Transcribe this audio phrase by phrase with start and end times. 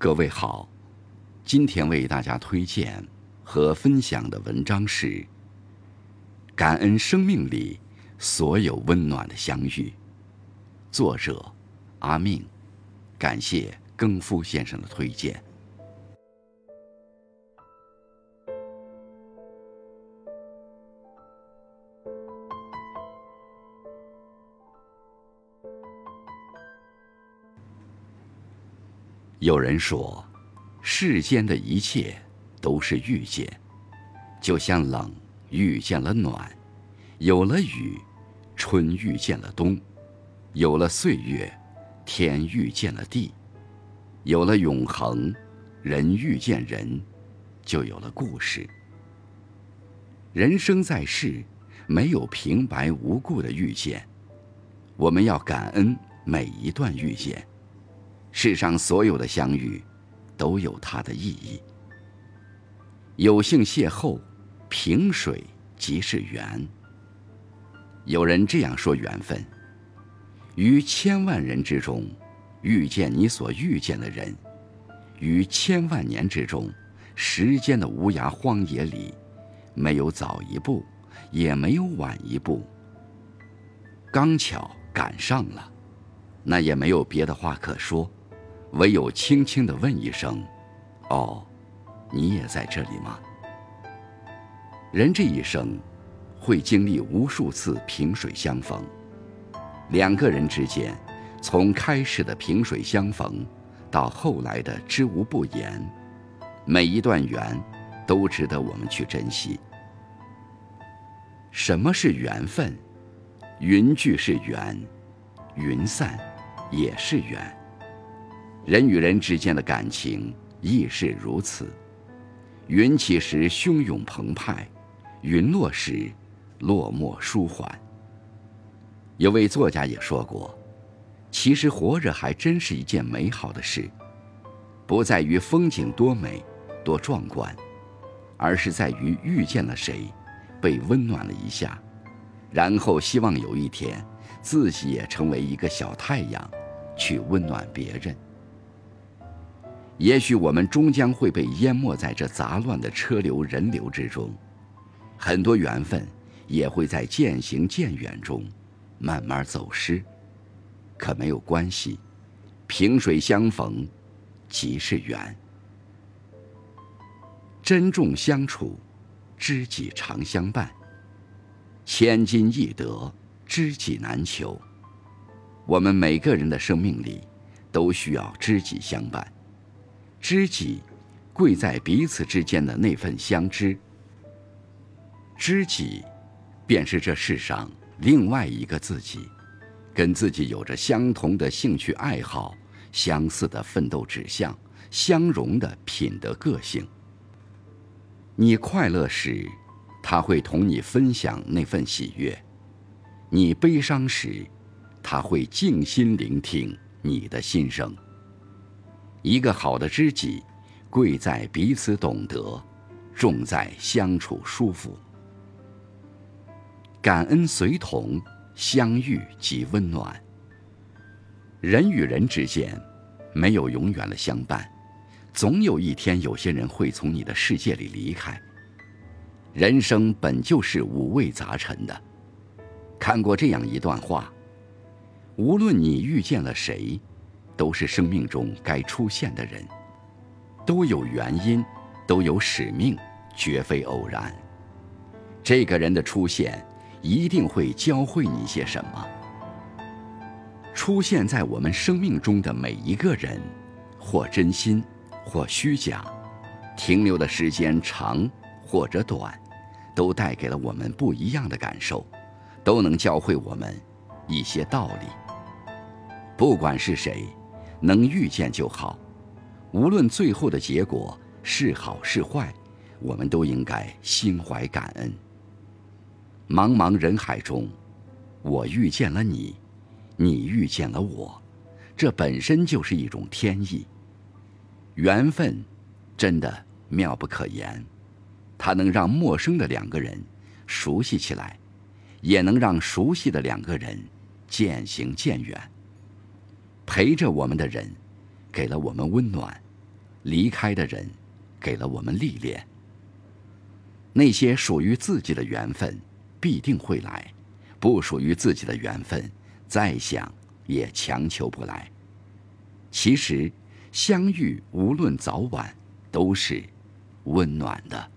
[0.00, 0.68] 各位好，
[1.44, 3.04] 今天为大家推荐
[3.42, 5.06] 和分享的文章是
[6.54, 7.80] 《感恩生命里
[8.16, 9.68] 所有温暖的相遇》，
[10.92, 11.44] 作者
[11.98, 12.46] 阿命，
[13.18, 15.42] 感谢更夫先生的推荐。
[29.40, 30.24] 有人说，
[30.82, 32.20] 世间的一切
[32.60, 33.48] 都是遇见，
[34.40, 35.14] 就像冷
[35.50, 36.50] 遇见了暖，
[37.18, 37.96] 有了雨，
[38.56, 39.80] 春遇见了冬，
[40.54, 41.52] 有了岁月，
[42.04, 43.32] 天遇见了地，
[44.24, 45.32] 有了永恒，
[45.82, 47.00] 人遇见人，
[47.62, 48.68] 就有了故事。
[50.32, 51.44] 人生在世，
[51.86, 54.04] 没有平白无故的遇见，
[54.96, 57.46] 我们要感恩每一段遇见。
[58.40, 59.82] 世上所有的相遇，
[60.36, 61.60] 都有它的意义。
[63.16, 64.16] 有幸邂逅，
[64.68, 65.42] 萍水
[65.76, 66.64] 即是缘。
[68.04, 69.44] 有人这样说：缘分，
[70.54, 72.06] 于千万人之中，
[72.62, 74.32] 遇见你所遇见的人；
[75.18, 76.72] 于千万年之中，
[77.16, 79.12] 时间的无涯荒野里，
[79.74, 80.84] 没有早一步，
[81.32, 82.64] 也没有晚一步，
[84.12, 85.72] 刚巧赶上了，
[86.44, 88.08] 那也没有别的话可说。
[88.72, 90.42] 唯有轻轻的问一声
[91.10, 91.44] ：“哦，
[92.12, 93.18] 你也在这里吗？”
[94.92, 95.78] 人这一生，
[96.38, 98.82] 会经历无数次萍水相逢。
[99.90, 100.94] 两个人之间，
[101.40, 103.44] 从开始的萍水相逢，
[103.90, 105.82] 到后来的知无不言，
[106.64, 107.58] 每一段缘，
[108.06, 109.58] 都值得我们去珍惜。
[111.50, 112.76] 什么是缘分？
[113.60, 114.78] 云聚是缘，
[115.56, 116.18] 云散
[116.70, 117.57] 也是缘。
[118.68, 120.30] 人与人之间的感情
[120.60, 121.66] 亦是如此，
[122.66, 124.68] 云起时汹涌澎湃，
[125.22, 126.12] 云落时
[126.58, 127.66] 落寞舒缓。
[129.16, 130.54] 有位作家也说过，
[131.30, 133.88] 其实活着还真是一件美好的事，
[134.86, 136.44] 不在于风景多美、
[136.84, 137.56] 多壮观，
[138.36, 140.12] 而是在于遇见了谁，
[140.60, 141.80] 被温暖了一下，
[142.50, 144.04] 然后希望有一天
[144.42, 146.50] 自己也成为一个小太阳，
[146.98, 148.14] 去温暖别人。
[149.98, 154.32] 也许我们终将会被淹没在这杂乱的车流人流之中，
[155.16, 156.06] 很多缘分
[156.46, 158.44] 也会在渐行渐远中
[158.98, 160.02] 慢慢走失。
[160.96, 161.98] 可没有关系，
[162.68, 163.86] 萍水相逢
[164.48, 165.36] 即是缘。
[167.60, 168.78] 珍重相处，
[169.36, 170.70] 知己常相伴。
[171.84, 173.12] 千金易得，
[173.46, 174.60] 知己难求。
[175.66, 177.20] 我们每个人的生命里，
[177.72, 179.26] 都需要知己相伴。
[180.30, 180.82] 知己，
[181.32, 183.74] 贵在彼此之间的那份相知。
[185.38, 186.04] 知己，
[186.66, 189.20] 便是这世上另外一个自己，
[189.94, 192.54] 跟自己有着相同的兴趣爱好、
[192.92, 194.54] 相似的奋斗指向、
[194.90, 196.86] 相融的品德个性。
[198.36, 199.48] 你快乐时，
[200.02, 202.34] 他会同你分享那份喜悦；
[203.30, 204.46] 你悲伤时，
[205.02, 207.96] 他会静心聆听你的心声。
[209.22, 210.42] 一个好的知己，
[210.88, 212.62] 贵在彼此懂得，
[213.14, 214.96] 重在相处舒服。
[217.02, 218.20] 感恩随同，
[218.54, 220.18] 相遇即温暖。
[221.60, 222.80] 人与人之间，
[223.32, 224.68] 没有永远的相伴，
[225.32, 228.40] 总有一天，有些人会从你的世界里离开。
[229.52, 232.02] 人生本就是五味杂陈的。
[232.98, 234.32] 看过这样一段话：
[235.36, 237.00] 无论你遇见了谁。
[237.58, 239.66] 都是生命中该出现的人，
[240.64, 241.62] 都有原因，
[242.06, 242.96] 都有使命，
[243.34, 244.32] 绝非偶然。
[245.42, 246.64] 这个人的出现，
[247.02, 249.06] 一定会教会你些什么。
[250.72, 253.40] 出现在我们生命中的每一个人，
[253.98, 254.82] 或真心，
[255.24, 256.04] 或虚假，
[256.76, 258.30] 停留的时间长
[258.64, 259.36] 或者短，
[259.96, 262.06] 都带给了我们不一样的感受，
[262.62, 263.74] 都能教会我们
[264.28, 265.08] 一些道理。
[266.36, 267.26] 不管是谁。
[267.80, 268.98] 能遇见就好，
[269.72, 272.52] 无论最后的结果是好是坏，
[273.00, 275.12] 我们都应该心怀感恩。
[276.48, 277.68] 茫茫人海中，
[278.42, 279.54] 我遇见了你，
[280.16, 281.40] 你遇见了我，
[281.96, 283.86] 这本身就是一种天意。
[284.94, 285.62] 缘分
[286.16, 287.84] 真的妙不可言，
[288.56, 290.20] 它能让陌生的两个人
[290.66, 291.58] 熟悉起来，
[292.20, 294.02] 也能让熟悉的两个人
[294.48, 295.60] 渐行渐远。
[296.88, 297.86] 陪着我们的人，
[298.50, 299.62] 给了我们温暖，
[300.22, 301.08] 离开的人，
[301.60, 302.66] 给了我们历练。
[304.14, 306.00] 那些属于自己的缘分，
[306.40, 307.22] 必定会来；
[307.78, 309.30] 不属于自己的缘分，
[309.68, 310.32] 再想
[310.66, 311.88] 也强求不来。
[312.90, 313.52] 其实，
[313.92, 315.72] 相遇无论早晚，
[316.10, 316.64] 都是
[317.24, 318.10] 温暖的。